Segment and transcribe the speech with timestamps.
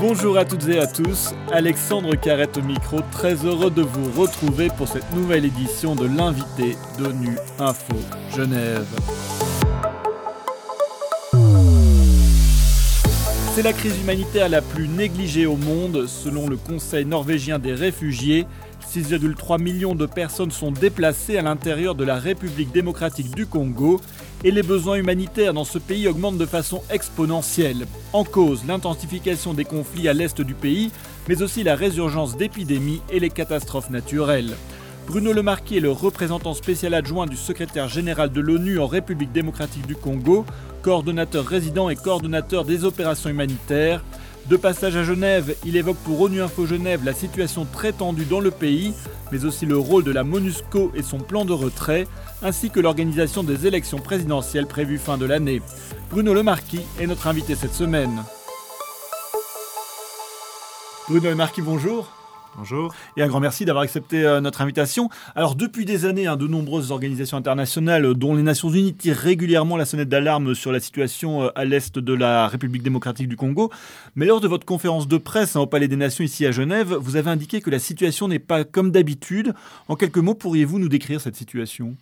[0.00, 4.68] Bonjour à toutes et à tous, Alexandre Carrette au micro, très heureux de vous retrouver
[4.78, 7.96] pour cette nouvelle édition de l'invité d'ONU Info
[8.34, 8.86] Genève.
[13.54, 18.46] C'est la crise humanitaire la plus négligée au monde, selon le Conseil norvégien des réfugiés.
[18.90, 24.00] 6,3 millions de personnes sont déplacées à l'intérieur de la République démocratique du Congo
[24.44, 27.86] et les besoins humanitaires dans ce pays augmentent de façon exponentielle.
[28.12, 30.90] En cause, l'intensification des conflits à l'est du pays,
[31.28, 34.56] mais aussi la résurgence d'épidémies et les catastrophes naturelles.
[35.06, 39.86] Bruno Lemarquis est le représentant spécial adjoint du secrétaire général de l'ONU en République démocratique
[39.86, 40.44] du Congo,
[40.82, 44.02] coordonnateur résident et coordonnateur des opérations humanitaires.
[44.50, 48.40] De passage à Genève, il évoque pour ONU Info Genève la situation très tendue dans
[48.40, 48.94] le pays,
[49.30, 52.08] mais aussi le rôle de la MONUSCO et son plan de retrait,
[52.42, 55.62] ainsi que l'organisation des élections présidentielles prévues fin de l'année.
[56.10, 58.24] Bruno Lemarquis est notre invité cette semaine.
[61.08, 62.19] Bruno Lemarquis, bonjour.
[62.56, 62.92] Bonjour.
[63.16, 65.08] Et un grand merci d'avoir accepté euh, notre invitation.
[65.34, 69.16] Alors depuis des années, hein, de nombreuses organisations internationales, euh, dont les Nations Unies, tirent
[69.16, 73.36] régulièrement la sonnette d'alarme sur la situation euh, à l'est de la République démocratique du
[73.36, 73.70] Congo.
[74.16, 76.92] Mais lors de votre conférence de presse hein, au Palais des Nations ici à Genève,
[76.92, 79.54] vous avez indiqué que la situation n'est pas comme d'habitude.
[79.88, 81.94] En quelques mots, pourriez-vous nous décrire cette situation?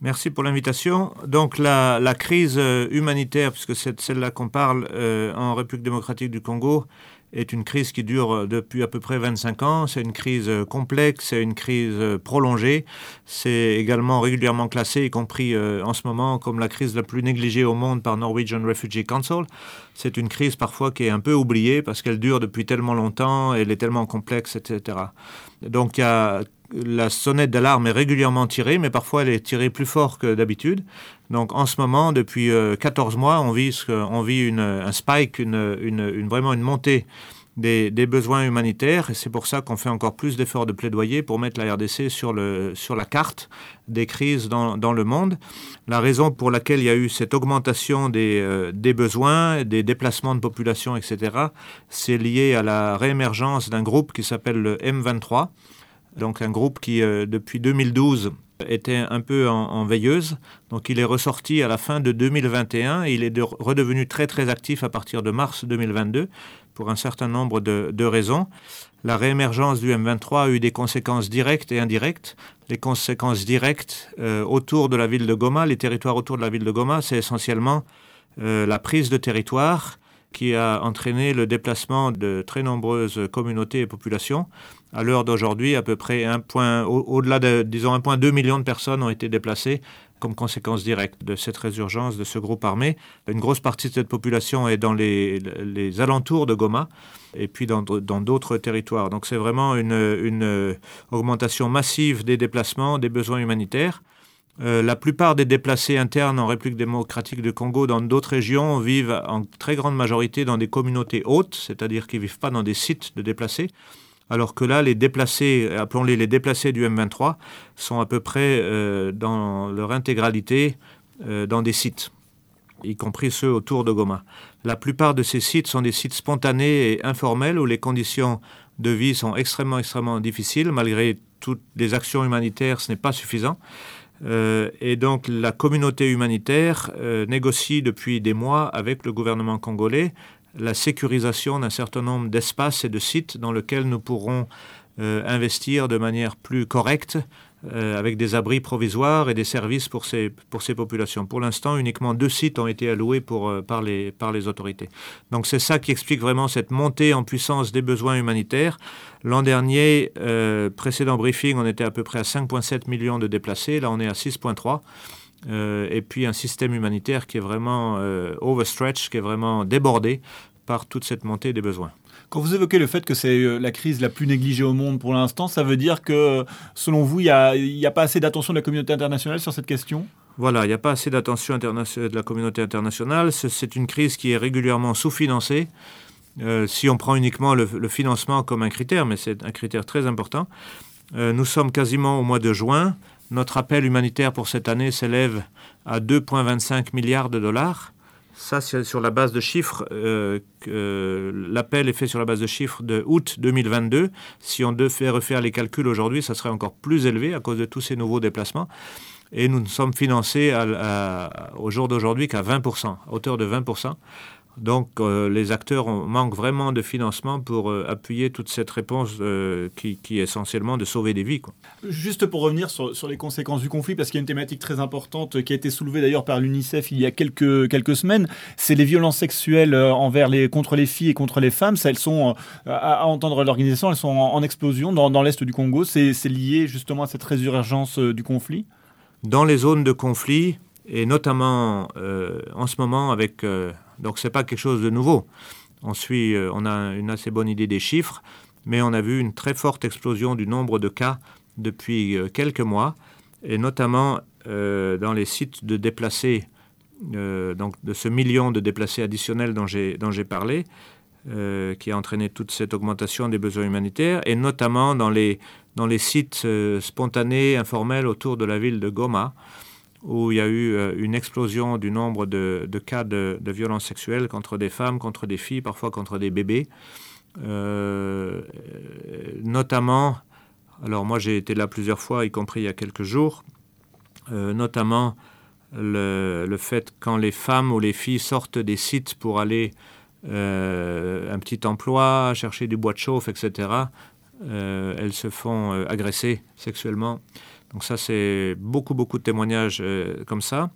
[0.00, 1.12] Merci pour l'invitation.
[1.26, 2.58] Donc la, crise
[2.90, 4.88] humanitaire, puisque c'est celle-là qu'on parle
[5.36, 6.86] en République démocratique du Congo,
[7.32, 9.86] est une crise qui dure euh, depuis à peu près 25 ans.
[9.86, 12.84] C'est une crise euh, complexe, c'est une crise euh, prolongée.
[13.24, 17.64] C'est également régulièrement classé, y compris en ce moment, comme la crise la plus négligée
[17.64, 19.44] au monde par Norwegian Refugee Council.
[19.94, 23.54] C'est une crise parfois qui est un peu oubliée parce qu'elle dure depuis tellement longtemps,
[23.54, 24.98] elle est tellement complexe, etc.
[25.62, 26.42] Donc il y a
[26.74, 30.84] la sonnette d'alarme est régulièrement tirée, mais parfois elle est tirée plus fort que d'habitude.
[31.32, 33.74] Donc en ce moment, depuis 14 euh, mois, on vit,
[34.58, 37.06] un spike, une, vraiment une montée
[37.56, 39.08] des, besoins humanitaires.
[39.08, 42.10] Et c'est pour ça qu'on fait encore plus d'efforts de plaidoyer pour mettre la RDC
[42.10, 43.48] sur, la carte
[43.88, 45.38] des crises dans, le monde.
[45.88, 50.34] La raison pour laquelle il y a eu cette augmentation des, euh, besoins, des déplacements
[50.34, 51.46] de population, etc.,
[51.88, 55.48] c'est lié à la réémergence d'un groupe qui s'appelle le M23
[56.16, 58.32] donc un groupe qui, euh, depuis 2012,
[58.68, 60.36] était un peu en, veilleuse.
[60.70, 64.48] Donc il est ressorti à la fin de 2021 et il est redevenu très très
[64.48, 66.28] actif à partir de mars 2022
[66.74, 68.46] pour un certain nombre de, raisons.
[69.04, 72.36] La réémergence du M23 a eu des conséquences directes et indirectes.
[72.68, 76.50] Les conséquences directes euh, autour de la ville de Goma, les territoires autour de la
[76.50, 77.84] ville de Goma, c'est essentiellement
[78.40, 79.98] euh, la prise de territoire
[80.32, 84.46] qui a entraîné le déplacement de très nombreuses communautés et populations.
[84.92, 89.02] À l'heure d'aujourd'hui, à peu près un point, au-delà de, disons, 1,2 million de personnes
[89.02, 89.80] ont été déplacées
[90.20, 92.96] comme conséquence directe de cette résurgence de ce groupe armé.
[93.26, 95.40] Une grosse partie de cette population est dans les,
[96.00, 96.88] alentours de Goma
[97.34, 99.10] et puis dans d'autres territoires.
[99.10, 100.76] Donc c'est vraiment une
[101.10, 104.02] augmentation massive des déplacements, des besoins humanitaires.
[104.60, 109.22] Euh, la plupart des déplacés internes en République démocratique du Congo, dans d'autres régions, vivent
[109.26, 112.74] en très grande majorité dans des communautés hautes, c'est-à-dire qu'ils ne vivent pas dans des
[112.74, 113.68] sites de déplacés.
[114.28, 117.36] Alors que là, les déplacés, appelons-les les déplacés du M23,
[117.76, 120.76] sont à peu près euh, dans leur intégralité
[121.26, 122.12] euh, dans des sites,
[122.84, 124.24] y compris ceux autour de Goma.
[124.64, 128.40] La plupart de ces sites sont des sites spontanés et informels où les conditions
[128.78, 130.72] de vie sont extrêmement, extrêmement difficiles.
[130.72, 133.58] Malgré toutes les actions humanitaires, ce n'est pas suffisant.
[134.24, 140.14] Euh, et donc la communauté humanitaire euh, négocie depuis des mois avec le gouvernement congolais
[140.56, 144.46] la sécurisation d'un certain nombre d'espaces et de sites dans lesquels nous pourrons
[145.00, 147.18] euh, investir de manière plus correcte
[147.70, 151.26] euh, avec des abris provisoires et des services pour ces, pour ces populations.
[151.26, 154.88] Pour l'instant, uniquement deux sites ont été alloués euh, par, les, par les autorités.
[155.30, 158.78] Donc c'est ça qui explique vraiment cette montée en puissance des besoins humanitaires.
[159.22, 163.78] L'an dernier, euh, précédent briefing, on était à peu près à 5,7 millions de déplacés.
[163.78, 164.80] Là, on est à 6,3.
[165.88, 167.96] et puis un système humanitaire qui est vraiment
[168.40, 170.20] overstretched, qui est vraiment débordé
[170.66, 171.92] par toute cette montée des besoins.
[172.32, 174.98] Quand vous évoquez le fait que c'est euh, la crise la plus négligée au monde
[174.98, 177.28] pour l'instant, ça veut dire que, selon vous, il n'y
[177.84, 180.06] a, pas assez d'attention de la communauté internationale sur cette question?
[180.38, 183.32] Voilà, il n'y a pas assez d'attention de la communauté internationale.
[183.32, 185.68] C'est une crise qui est régulièrement sous-financée.
[186.40, 190.06] Euh, si on prend uniquement le, financement comme un critère, mais c'est un critère très
[190.06, 190.48] important.
[191.14, 192.96] Euh, nous sommes quasiment au mois de juin.
[193.30, 195.42] Notre appel humanitaire pour cette année s'élève
[195.84, 197.92] à 2,25 milliards de dollars.
[198.34, 199.86] Ça, c'est sur la base de chiffres.
[199.92, 200.40] Euh,
[201.48, 204.10] L'appel est fait sur la base de chiffres de août 2022.
[204.40, 207.64] Si on devait refaire les calculs aujourd'hui, ça serait encore plus élevé à cause de
[207.64, 208.68] tous ces nouveaux déplacements.
[209.32, 210.54] Et nous ne sommes financés
[211.56, 213.94] au jour d'aujourd'hui qu'à 20%, à hauteur de 20%.
[214.58, 219.68] Donc euh, les acteurs manquent vraiment de financement pour euh, appuyer toute cette réponse euh,
[219.76, 221.40] qui, est essentiellement de sauver des vies.
[221.88, 224.78] Juste pour revenir sur, les conséquences du conflit, parce qu'il y a une thématique très
[224.78, 228.74] importante qui a été soulevée d'ailleurs par l'UNICEF il y a quelques, quelques semaines, c'est
[228.74, 231.76] les violences sexuelles envers les, contre les filles et contre les femmes.
[231.84, 232.34] elles sont,
[232.66, 235.84] à, entendre l'organisation, elles sont en, explosion dans, dans l'est du Congo.
[235.84, 238.66] C'est lié justement à cette résurgence du conflit?
[239.22, 241.88] Dans les zones de conflit, et notamment
[242.54, 243.44] en ce moment avec
[243.98, 245.26] donc ce n'est pas quelque chose de nouveau.
[245.82, 248.22] On, suit, euh, on a une assez bonne idée des chiffres,
[248.64, 251.18] mais on a vu une très forte explosion du nombre de cas
[251.58, 252.94] depuis euh, quelques mois,
[253.42, 256.44] et notamment euh, dans les sites de déplacés,
[257.00, 260.62] donc de ce million de déplacés additionnels dont j'ai parlé,
[261.80, 265.40] qui a entraîné toute cette augmentation des besoins humanitaires, et notamment dans les,
[265.74, 266.46] dans les sites
[266.78, 269.34] spontanés, informels autour de la ville de Goma,
[270.02, 274.28] où il y a eu euh, une explosion du nombre de, cas de, violences sexuelles
[274.28, 276.66] contre des femmes, contre des filles, parfois contre des bébés.
[277.42, 278.42] Euh,
[279.42, 280.18] notamment,
[280.84, 283.44] alors moi j'ai été là plusieurs fois, y compris il y a quelques jours,
[284.32, 285.16] euh, notamment
[285.74, 289.70] le, fait quand les femmes ou les filles sortent des sites pour aller
[290.24, 293.68] un petit emploi, chercher du bois de chauffe, etc.,
[294.40, 297.20] elles se font agresser sexuellement
[297.72, 300.70] donc ça, c'est beaucoup, beaucoup de témoignages euh, comme ça.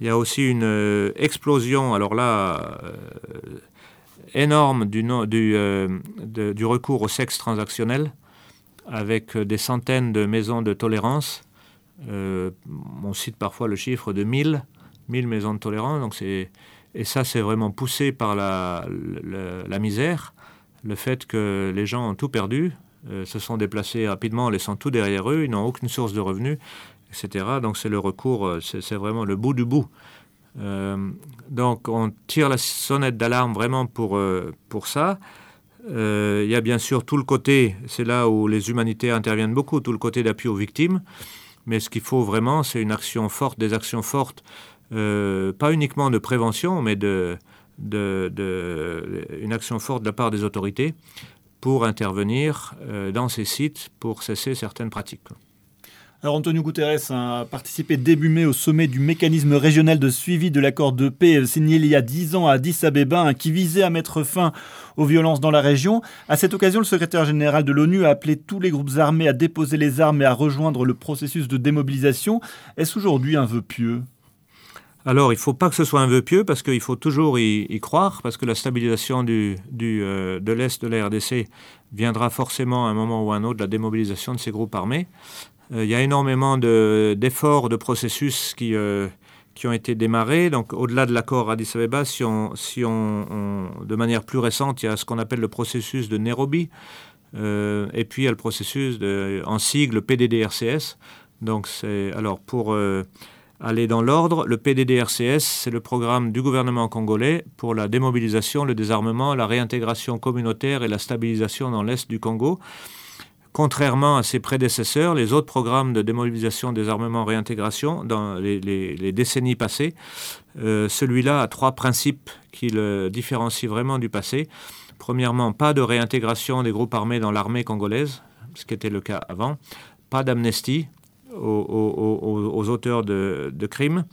[0.00, 2.92] Il y a aussi une euh, explosion, alors là, euh,
[4.34, 5.04] énorme du,
[6.64, 8.12] recours au sexe transactionnel,
[8.86, 11.42] avec des centaines de maisons de tolérance.
[12.08, 14.64] on cite parfois le chiffre de 1000,
[15.08, 16.00] 1000 maisons de tolérance.
[16.00, 20.32] Donc et ça, c'est vraiment poussé par la misère,
[20.82, 22.72] le fait que les gens ont tout perdu,
[23.08, 26.20] euh, se sont déplacés rapidement en laissant tout derrière eux, ils n'ont aucune source de
[26.20, 26.58] revenus,
[27.08, 27.46] etc.
[27.62, 29.86] Donc c'est le recours, euh, c'est vraiment le bout du bout.
[30.60, 31.10] Euh,
[31.48, 34.20] donc on tire la sonnette d'alarme vraiment pour,
[34.68, 35.18] pour ça.
[35.88, 39.80] Il y a bien sûr tout le côté, c'est là où les humanitaires interviennent beaucoup,
[39.80, 41.00] tout le côté d'appui aux victimes.
[41.64, 44.44] Mais ce qu'il faut vraiment, c'est une action forte, des actions fortes,
[44.90, 47.38] pas uniquement de prévention, mais de,
[47.80, 50.94] une action forte de la part des autorités
[51.60, 55.20] pour intervenir euh, dans ces sites pour cesser certaines pratiques.
[56.22, 60.60] Alors Antonio Guterres a participé début mai au sommet du mécanisme régional de suivi de
[60.60, 63.88] l'accord de paix signé il y a dix ans à Addis Abeba qui visait à
[63.88, 64.52] mettre fin
[64.98, 66.02] aux violences dans la région.
[66.28, 69.32] À cette occasion, le secrétaire général de l'ONU a appelé tous les groupes armés à
[69.32, 72.42] déposer les armes et à rejoindre le processus de démobilisation.
[72.76, 74.02] Est-ce aujourd'hui un vœu pieux?
[75.06, 77.38] Alors, il ne faut pas que ce soit un vœu pieux parce qu'il faut toujours
[77.38, 81.48] y, croire, parce que la stabilisation du, euh, de l'Est de la RDC
[81.92, 84.74] viendra forcément à un moment ou à un autre de la démobilisation de ces groupes
[84.74, 85.08] armés.
[85.72, 89.08] Euh, il y a énormément d'efforts, de, processus qui, euh,
[89.54, 90.50] qui ont été démarrés.
[90.50, 94.86] Donc, au-delà de l'accord Addis Abeba, si, on, si on, de manière plus récente, il
[94.86, 96.68] y a ce qu'on appelle le processus de Nairobi,
[97.32, 100.98] et puis il y a le processus de, en sigle PDDRCS.
[101.40, 102.76] Donc, c'est alors pour
[103.60, 108.74] aller dans l'ordre, le PDDRCS, c'est le programme du gouvernement congolais pour la démobilisation, le
[108.74, 112.58] désarmement, la réintégration communautaire et la stabilisation dans l'Est du Congo.
[113.52, 119.94] Contrairement à ses prédécesseurs, les autres programmes de démobilisation, désarmement, réintégration dans les, décennies passées,
[120.58, 124.48] euh, celui-là a trois principes qui le différencient vraiment du passé.
[124.98, 128.22] Premièrement, pas de réintégration des groupes armés dans l'armée congolaise,
[128.54, 129.58] ce qui était le cas avant.
[130.10, 130.86] Pas d'amnestie,
[131.34, 134.04] aux, auteurs de, crimes.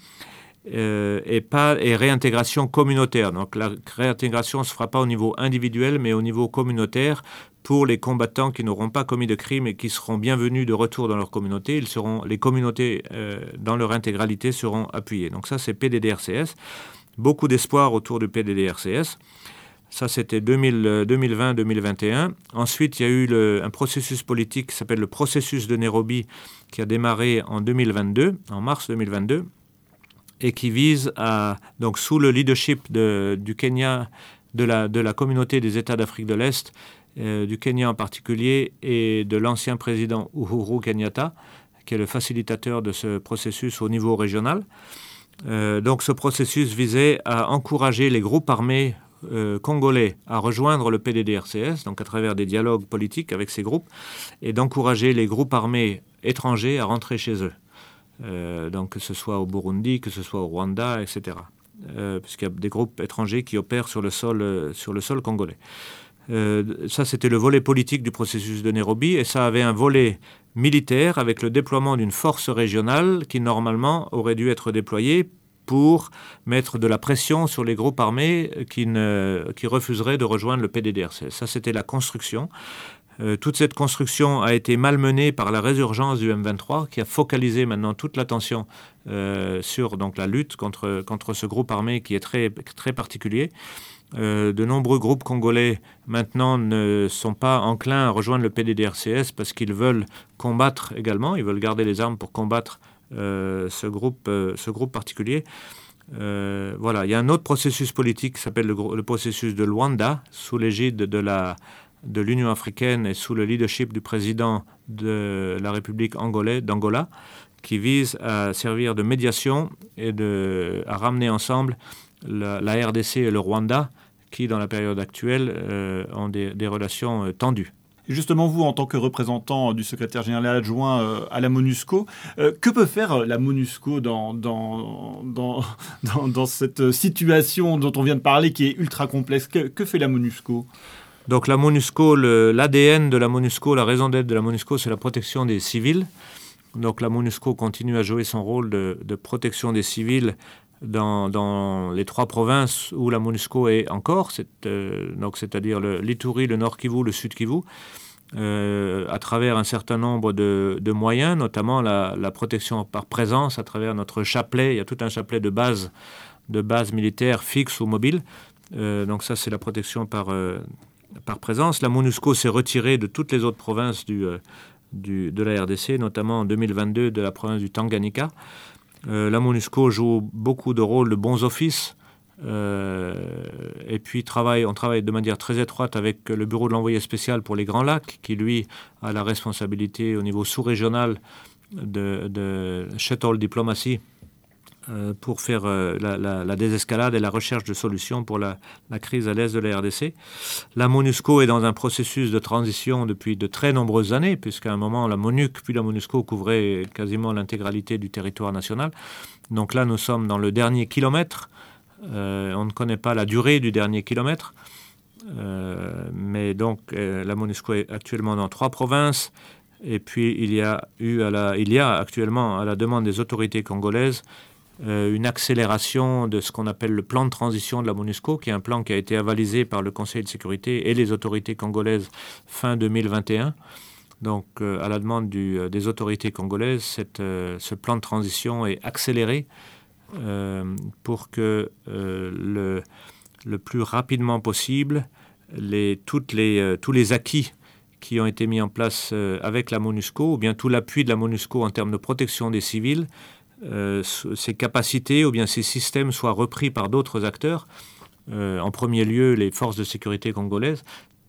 [0.74, 3.32] Euh, et, pas, et réintégration communautaire.
[3.32, 7.22] Donc la réintégration ne se fera pas au niveau individuel, mais au niveau communautaire
[7.64, 11.08] pour les combattants qui n'auront pas commis de crimes et qui seront bienvenus de retour
[11.08, 11.78] dans leur communauté.
[11.78, 15.30] Ils seront, les communautés euh, dans leur intégralité seront appuyées.
[15.30, 16.56] Donc ça, c'est PDDRCS.
[17.18, 19.18] Beaucoup d'espoir autour du PDDRCS.
[19.90, 22.32] Ça, c'était 2020-2021.
[22.54, 26.28] Ensuite, il y a eu un processus politique qui s'appelle le processus de Nairobi,
[26.72, 29.46] qui a démarré en 2022, en mars 2022,
[30.42, 34.10] et qui vise à, donc sous le leadership du Kenya,
[34.54, 36.74] de la, de la communauté des États d'Afrique de l'Est,
[37.20, 41.34] euh, du Kenya en particulier, et de l'ancien président Uhuru Kenyatta,
[41.86, 44.64] qui est le facilitateur de ce processus au niveau régional.
[45.48, 48.96] Euh, donc ce processus visait à encourager les groupes armés
[49.32, 53.90] euh, congolais à rejoindre le PDDRCS, donc à travers des dialogues politiques avec ces groupes,
[54.42, 57.54] et d'encourager les groupes armés étrangers à rentrer chez eux.
[58.24, 61.38] Euh, donc que ce soit au Burundi, que ce soit au Rwanda, etc.
[61.96, 65.22] Euh, puisqu'il y a des groupes étrangers qui opèrent sur le sol, sur le sol
[65.22, 65.58] congolais.
[66.88, 70.20] ça, c'était le volet politique du processus de Nairobi, et ça avait un volet
[70.56, 75.30] militaire avec le déploiement d'une force régionale qui, normalement, aurait dû être déployée
[75.68, 76.10] pour
[76.48, 80.70] mettre de la pression sur les groupes armés qui, ne, qui refuseraient de rejoindre le
[80.70, 81.30] PDDRCS.
[81.30, 82.50] Ça, c'était la construction.
[83.20, 87.66] Euh, toute cette construction a été malmenée par la résurgence du M23 qui a focalisé
[87.66, 88.68] maintenant toute l'attention
[89.08, 93.52] euh, sur donc, la lutte contre, contre ce groupe armé qui est très, très particulier.
[94.16, 99.52] Euh, de nombreux groupes congolais maintenant ne sont pas enclins à rejoindre le PDDRCS parce
[99.52, 100.06] qu'ils veulent
[100.38, 102.80] combattre également, ils veulent garder les armes pour combattre
[103.12, 105.44] ce, groupe, ce groupe particulier.
[106.12, 110.58] voilà, il y a un autre processus politique qui s'appelle le, processus de Luanda, sous
[110.58, 111.22] l'égide de
[112.04, 117.10] de l'Union africaine et sous le leadership du président de la République d'Angola,
[117.62, 120.14] qui vise à servir de médiation et
[120.88, 121.78] à ramener ensemble
[122.26, 123.90] la, RDC et le Rwanda,
[124.32, 127.34] qui dans la période actuelle euh, ont des, relations euh,
[128.08, 132.06] justement, vous, en tant que représentant du secrétaire général adjoint euh, à la MONUSCO,
[132.38, 135.24] que peut faire la MONUSCO dans, dans,
[136.04, 139.48] dans, dans, cette situation dont on vient de parler qui est ultra complexe?
[139.48, 140.66] Que fait la MONUSCO?
[141.28, 144.96] Donc la MONUSCO, l'ADN de la MONUSCO, la raison d'être de la MONUSCO, c'est la
[144.96, 146.08] protection des civils.
[146.76, 150.36] Donc la MONUSCO continue à jouer son rôle de, protection des civils
[150.82, 154.32] dans, les trois provinces où la MONUSCO est encore,
[154.66, 157.62] euh, c'est-à-dire l'Ituri, le Nord Kivu, le Sud Kivu,
[158.36, 163.96] euh, à travers un certain nombre de, moyens, notamment la, protection par présence à travers
[163.96, 164.74] notre chapelet.
[164.74, 165.92] Il y a tout un chapelet de bases
[166.94, 168.22] militaires fixes ou mobiles.
[168.76, 170.28] Euh, donc ça, c'est la protection par,
[171.40, 171.82] présence.
[171.82, 174.40] La MONUSCO s'est retirée de toutes les autres provinces euh,
[174.92, 178.28] de la RDC, notamment en 2022 de la province du Tanganyika.
[179.08, 181.96] Euh, la MONUSCO joue beaucoup de rôles de bons offices.
[182.46, 183.16] Euh,
[183.88, 187.42] et puis travaille, on travaille de manière très étroite avec le bureau de l'envoyé spécial
[187.42, 188.68] pour les Grands Lacs, qui lui
[189.02, 191.20] a la responsabilité au niveau sous-régional
[191.72, 194.17] de, de shuttle diplomatie euh,
[195.20, 198.58] pour faire euh, la, désescalade et la recherche de solutions pour la,
[199.02, 200.14] crise à l'est de la RDC.
[200.76, 204.78] La MONUSCO est dans un processus de transition depuis de très nombreuses années, puisqu'à un
[204.78, 208.92] moment, la MONUC puis la MONUSCO couvraient quasiment l'intégralité du territoire national.
[209.52, 211.50] Donc là, nous sommes dans le dernier kilomètre.
[212.14, 214.54] Euh, on ne connaît pas la durée du dernier kilomètre.
[216.14, 219.34] mais donc, la MONUSCO est actuellement dans trois provinces.
[219.84, 221.22] Et puis, il y a, eu
[221.58, 224.36] il y a actuellement, à la demande des autorités congolaises, euh,
[224.80, 228.54] une accélération de ce qu'on appelle le plan de transition de la MONUSCO, qui est
[228.54, 232.10] un plan qui a été avalisé par le Conseil de sécurité et les autorités congolaises
[232.46, 233.56] fin 2021.
[234.22, 236.84] Donc, euh, à la demande euh, des autorités congolaises,
[237.18, 239.48] ce plan de transition est accéléré
[241.04, 242.82] pour que le,
[243.64, 245.10] plus rapidement possible,
[246.06, 247.52] toutes les, tous les acquis
[248.00, 251.18] qui ont été mis en place avec la MONUSCO, ou bien tout l'appui de la
[251.18, 253.08] MONUSCO en termes de protection des civils,
[253.64, 257.68] euh, ces capacités ou bien ces systèmes soient repris par d'autres acteurs,
[258.32, 260.84] euh, en premier lieu les forces de sécurité congolaises,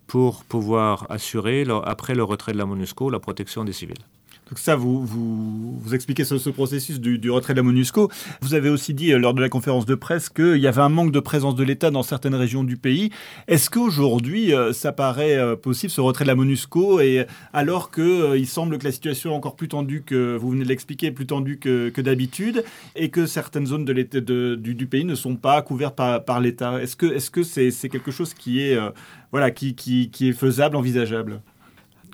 [0.07, 4.05] pour pouvoir assurer, après le retrait de la MONUSCO, la protection des civils.
[4.49, 8.11] Donc ça, vous, vous, expliquez ce, processus du, retrait de la MONUSCO.
[8.41, 10.89] Vous avez aussi dit euh, lors de la conférence de presse qu'il y avait un
[10.89, 13.11] manque de présence de l'État dans certaines régions du pays.
[13.47, 18.47] Est-ce qu'aujourd'hui, euh, ça paraît euh, possible, ce retrait de la MONUSCO, et alors qu'il
[18.47, 21.59] semble que la situation est encore plus tendue que, vous venez de l'expliquer, plus tendue
[21.59, 22.65] que, d'habitude,
[22.97, 26.81] et que certaines zones du, pays ne sont pas couvertes par, l'État?
[26.81, 28.79] Est-ce que c'est -ce c'est quelque chose qui est
[30.33, 31.43] faisable, envisageable?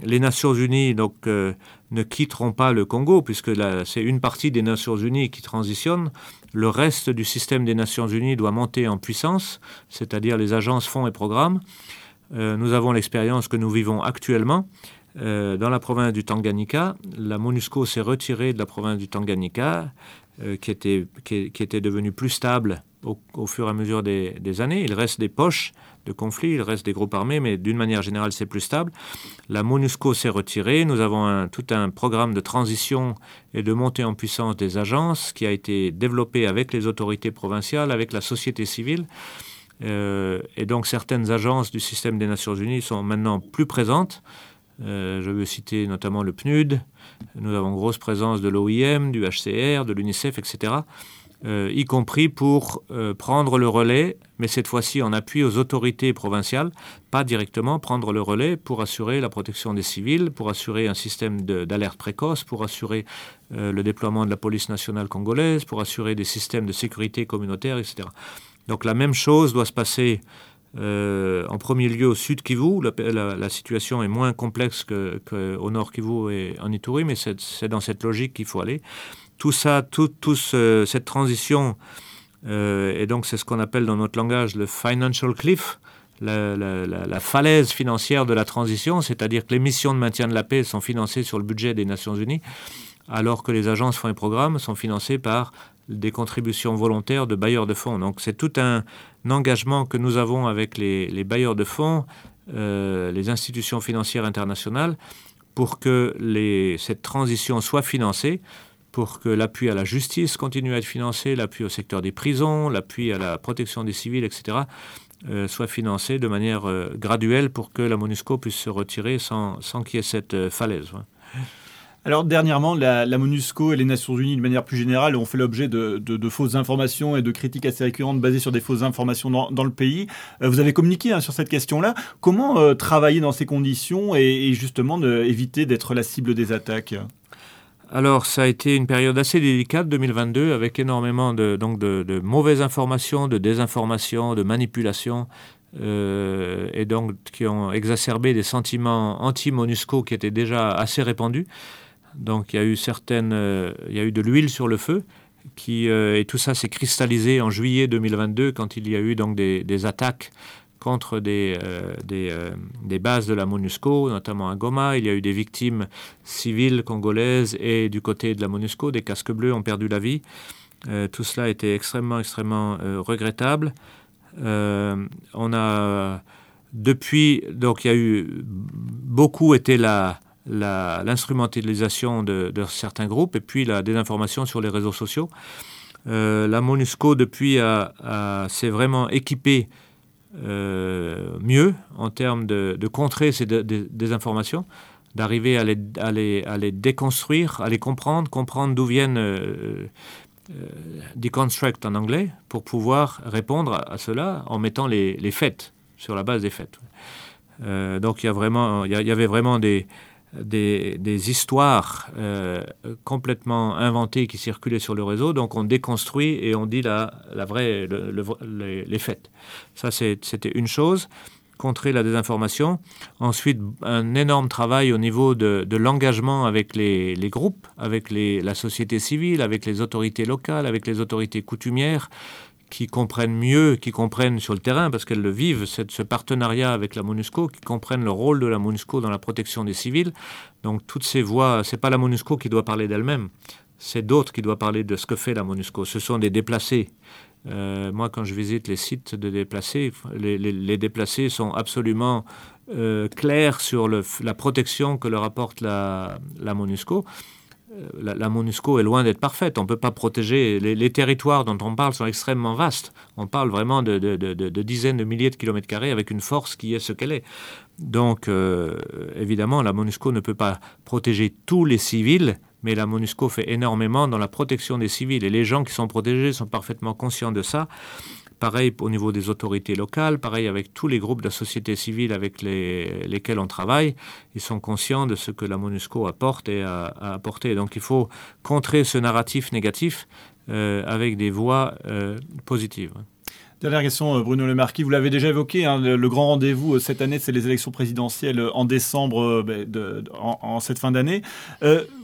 [0.02, 1.54] Les Nations Unies donc, euh,
[1.90, 3.50] ne quitteront pas le Congo, puisque
[3.84, 6.10] c'est une partie des Nations Unies qui transitionne.
[6.52, 11.06] Le reste du système des Nations Unies doit monter en puissance, c'est-à-dire les agences, fonds
[11.06, 11.60] et programmes.
[12.34, 14.68] Euh, nous avons l'expérience que nous vivons actuellement.
[15.20, 19.92] Euh, dans la province du Tanganyika, la MONUSCO s'est retirée de la province du Tanganyika,
[20.60, 24.82] qui, était, qui, était devenue plus stable au, fur et à mesure des, des années.
[24.82, 25.70] Il reste des poches
[26.06, 28.92] de conflits, il reste des groupes armés, mais d'une manière générale, c'est plus stable.
[29.48, 30.84] La MONUSCO s'est retirée.
[30.84, 33.14] Nous avons tout un programme de transition
[33.52, 37.90] et de montée en puissance des agences qui a été développé avec les autorités provinciales,
[37.90, 39.06] avec la société civile.
[39.82, 44.22] Euh, et donc certaines agences du système des Nations Unies sont maintenant plus présentes.
[44.82, 46.80] Euh, je veux citer notamment le PNUD.
[47.36, 50.72] Nous avons grosse présence de l'OIM, du HCR, de l'UNICEF, etc.
[51.44, 56.14] Euh, y compris pour euh, prendre le relais, mais cette fois-ci en appui aux autorités
[56.14, 56.70] provinciales,
[57.10, 61.42] pas directement prendre le relais pour assurer la protection des civils, pour assurer un système
[61.42, 63.04] d'alerte précoce, pour assurer
[63.52, 67.76] euh, le déploiement de la police nationale congolaise, pour assurer des systèmes de sécurité communautaire,
[67.76, 68.08] etc.
[68.66, 70.22] Donc la même chose doit se passer
[70.76, 72.80] en premier lieu au sud Kivu.
[72.82, 78.02] La, situation est moins complexe qu'au nord Kivu et en Ituri, mais c'est dans cette
[78.02, 78.82] logique qu'il faut aller
[79.38, 80.14] tout ça, toute
[80.86, 81.76] cette transition
[82.46, 85.78] et donc c'est ce qu'on appelle dans notre langage le financial cliff,
[86.20, 90.62] la, falaise financière de la transition, c'est-à-dire que les missions de maintien de la paix
[90.62, 92.40] sont financées sur le budget des Nations Unies,
[93.08, 95.52] alors que les agences, fonds et programmes sont financées par
[95.88, 97.98] des contributions volontaires de bailleurs de fonds.
[97.98, 98.84] Donc c'est tout un,
[99.28, 102.04] engagement que nous avons avec les, bailleurs de fonds,
[102.54, 104.96] euh, les institutions financières internationales,
[105.54, 106.14] pour que
[106.78, 108.40] cette transition soit financée,
[108.94, 112.68] pour que l'appui à la justice continue à être financé, l'appui au secteur des prisons,
[112.68, 114.58] l'appui à la protection des civils, etc.,
[115.28, 119.60] euh, soit financé de manière euh, graduelle pour que la MONUSCO puisse se retirer sans,
[119.60, 120.92] sans qu'il y ait cette falaise.
[122.06, 125.68] Alors dernièrement, la, MONUSCO et les Nations Unies, de manière plus générale, ont fait l'objet
[125.68, 129.70] de, fausses informations et de critiques assez récurrentes basées sur des fausses informations dans, le
[129.70, 130.06] pays.
[130.42, 131.94] Euh, vous avez communiqué hein, sur cette question-là.
[132.20, 136.94] Comment euh, travailler dans ces conditions et, justement éviter d'être la cible des attaques?
[137.94, 142.60] Alors, ça a été une période assez délicate, 2022, avec énormément de, donc de, mauvaises
[142.60, 145.28] informations, de désinformations, de manipulations,
[145.80, 151.46] euh, et donc qui ont exacerbé des sentiments anti-MONUSCO qui étaient déjà assez répandus.
[152.16, 154.76] Donc il y a eu certaines, euh, il y a eu de l'huile sur le
[154.76, 155.04] feu,
[155.54, 159.14] qui, euh, et tout ça s'est cristallisé en juillet 2022 quand il y a eu
[159.14, 160.32] donc des, attaques
[160.84, 162.50] contre des, euh,
[162.82, 164.98] des, bases de la MONUSCO, notamment à Goma.
[164.98, 165.88] Il y a eu des victimes
[166.24, 170.20] civiles congolaises et du côté de la MONUSCO, des casques bleus ont perdu la vie.
[171.12, 173.72] tout cela était extrêmement, extrêmement regrettable.
[174.36, 176.22] on a
[176.74, 183.64] depuis, donc il y a eu beaucoup été la, l'instrumentalisation de, certains groupes et puis
[183.64, 185.30] la désinformation sur les réseaux sociaux.
[186.06, 187.58] Euh, la MONUSCO, depuis,
[188.48, 189.70] s'est vraiment équipée
[190.42, 194.64] euh, mieux en termes de, contrer ces désinformations,
[195.14, 199.86] d'arriver à les, déconstruire, à les comprendre, comprendre d'où viennent euh,
[201.16, 206.42] deconstruct en anglais, pour pouvoir répondre à, cela en mettant les, faits, sur la base
[206.42, 206.78] des faits.
[207.60, 209.86] donc il y, y avait vraiment des,
[210.40, 212.62] des, histoires euh,
[213.04, 215.32] complètement inventées qui circulaient sur le réseau.
[215.32, 217.10] Donc on déconstruit et on dit la,
[217.46, 217.88] vraie,
[218.42, 219.30] les, faits.
[219.74, 221.08] Ça, c'était une chose
[221.56, 222.80] contrer la désinformation.
[223.20, 229.40] Ensuite, un énorme travail au niveau de, l'engagement avec les, groupes, avec la société civile,
[229.40, 232.10] avec les autorités locales, avec les autorités coutumières,
[232.74, 236.96] qui comprennent mieux, qui comprennent sur le terrain, parce qu'elles le vivent, ce partenariat avec
[236.96, 240.12] la MONUSCO, qui comprennent le rôle de la MONUSCO dans la protection des civils.
[240.64, 243.28] Donc toutes ces voix, c'est pas la MONUSCO qui doit parler d'elle-même,
[243.78, 245.84] c'est d'autres qui doivent parler de ce que fait la MONUSCO.
[245.84, 246.90] Ce sont des déplacés.
[247.46, 252.24] Euh, moi, quand je visite les sites de déplacés, les, déplacés sont absolument
[252.74, 257.04] euh, clairs sur la protection que leur apporte la MONUSCO
[258.00, 259.58] la, MONUSCO est loin d'être parfaite.
[259.58, 260.58] On ne peut pas protéger.
[260.60, 262.92] Les, territoires dont on parle sont extrêmement vastes.
[263.16, 263.98] On parle vraiment de,
[264.62, 267.24] dizaines de milliers de kilomètres carrés avec une force qui est ce qu'elle est.
[267.78, 268.76] Donc, euh,
[269.16, 274.08] évidemment, la MONUSCO ne peut pas protéger tous les civils, mais la MONUSCO fait énormément
[274.08, 275.24] dans la protection des civils.
[275.24, 277.68] Et les gens qui sont protégés sont parfaitement conscients de ça.
[278.44, 282.12] Pareil au niveau des autorités locales, pareil avec tous les groupes de la société civile
[282.12, 283.96] avec lesquels on travaille.
[284.34, 287.54] Ils sont conscients de ce que la MONUSCO apporte et a, apporté.
[287.54, 288.10] Donc il faut
[288.42, 290.06] contrer ce narratif négatif
[290.50, 292.92] euh, avec des voix euh, positives.
[293.62, 294.82] Dernière question, euh, Bruno Le Marquis.
[294.82, 298.66] Vous l'avez déjà évoqué, hein, le, grand rendez-vous cette année, c'est les élections présidentielles en
[298.66, 301.22] décembre, ben, en, cette fin d'année.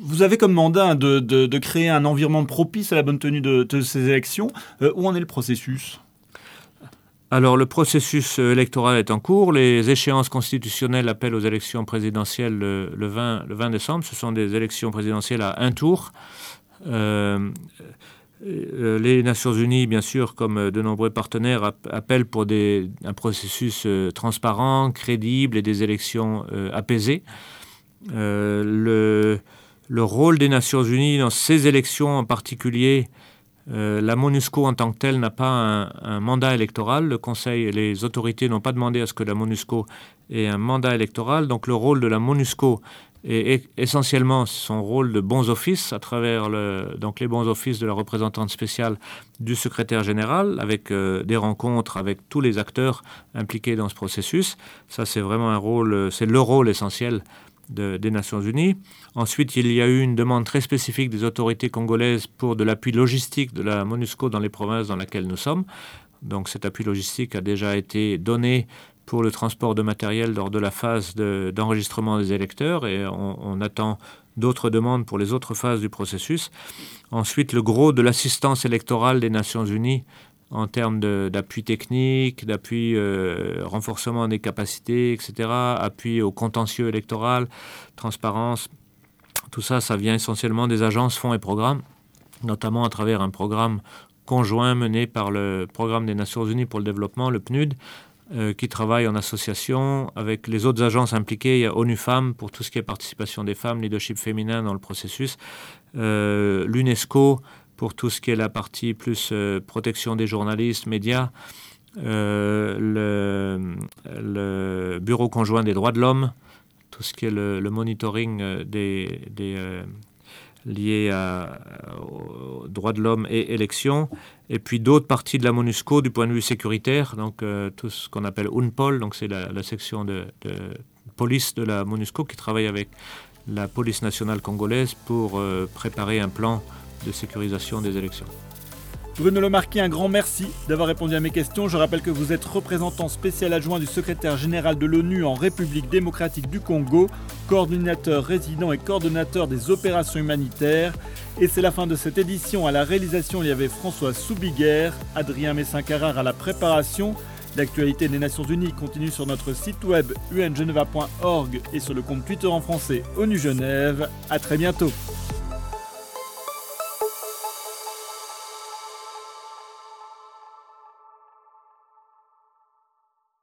[0.02, 3.64] vous avez comme mandat hein, de, créer un environnement propice à la bonne tenue de,
[3.64, 4.50] de ces élections.
[4.80, 6.00] où en est le processus?
[7.32, 9.52] Alors le processus euh, électoral est en cours.
[9.52, 14.04] Les échéances constitutionnelles appellent aux élections présidentielles le, 20, décembre.
[14.04, 16.10] Ce sont des élections présidentielles à un tour.
[16.88, 17.50] Euh,
[18.44, 24.90] euh, les Nations Unies, bien sûr, comme de nombreux partenaires, appellent pour un processus transparent,
[24.90, 27.22] crédible et des élections apaisées.
[28.12, 29.38] le,
[29.90, 33.08] rôle des Nations Unies dans ces élections en particulier
[33.70, 37.06] euh, la MONUSCO en tant que telle n'a pas un, mandat électoral.
[37.06, 39.86] Le Conseil et les autorités n'ont pas demandé à ce que la MONUSCO
[40.30, 41.46] ait un mandat électoral.
[41.46, 42.80] Donc le rôle de la MONUSCO
[43.24, 46.48] est, essentiellement son rôle de bons offices à travers
[46.98, 48.98] donc les bons offices de la représentante spéciale
[49.40, 53.02] du secrétaire général avec euh, des rencontres avec tous les acteurs
[53.34, 54.56] impliqués dans ce processus.
[54.88, 57.22] Ça c'est vraiment un rôle, c'est le rôle essentiel
[57.70, 58.76] des Nations Unies.
[59.14, 62.92] Ensuite, il y a eu une demande très spécifique des autorités congolaises pour de l'appui
[62.92, 65.64] logistique de la MONUSCO dans les provinces dans lesquelles nous sommes.
[66.22, 68.66] Donc cet appui logistique a déjà été donné
[69.06, 73.98] pour le transport de matériel lors de la phase d'enregistrement des électeurs et on, attend
[74.36, 76.50] d'autres demandes pour les autres phases du processus.
[77.10, 80.04] Ensuite, le gros de l'assistance électorale des Nations Unies
[80.50, 87.48] en termes d'appui technique, d'appui euh, renforcement des capacités, etc., appui au contentieux électoral,
[87.96, 88.68] transparence.
[89.50, 91.82] Tout ça, ça vient essentiellement des agences, fonds et programmes,
[92.42, 93.80] notamment à travers un programme
[94.26, 97.74] conjoint mené par le Programme des Nations Unies pour le développement, le PNUD,
[98.32, 101.58] euh, qui travaille en association avec les autres agences impliquées.
[101.58, 104.62] Il y a ONU Femmes pour tout ce qui est participation des femmes, leadership féminin
[104.62, 105.36] dans le processus,
[105.96, 107.40] euh, l'UNESCO
[107.80, 111.30] pour tout ce qui est la partie plus euh, protection des journalistes, médias,
[111.96, 113.58] le,
[115.00, 116.34] Bureau conjoint des droits de l'homme,
[116.90, 119.56] tout ce qui est le, monitoring des, des
[120.66, 121.10] liés
[122.02, 124.10] aux droits de l'homme et élections,
[124.50, 127.88] et puis d'autres parties de la MONUSCO du point de vue sécuritaire, donc euh, tout
[127.88, 130.26] ce qu'on appelle UNPOL, donc c'est la, section de,
[131.16, 132.90] police de la MONUSCO qui travaille avec
[133.48, 136.62] la police nationale congolaise pour euh, préparer un plan
[137.06, 138.26] de sécurisation des élections.
[139.20, 141.68] Bruno Lemarquis, un grand merci d'avoir répondu à mes questions.
[141.68, 145.90] Je rappelle que vous êtes représentant spécial adjoint du secrétaire général de l'ONU en République
[145.90, 147.06] démocratique du Congo,
[147.46, 150.94] coordinateur résident et coordonnateur des opérations humanitaires.
[151.38, 152.66] Et c'est la fin de cette édition.
[152.66, 157.14] À la réalisation, il y avait François Soubiguerre, Adrien Messin-Carrard à la préparation.
[157.56, 162.46] L'actualité des Nations Unies continue sur notre site web ungeneva.org et sur le compte Twitter
[162.46, 164.08] en français ONU Genève.
[164.30, 164.92] A très bientôt.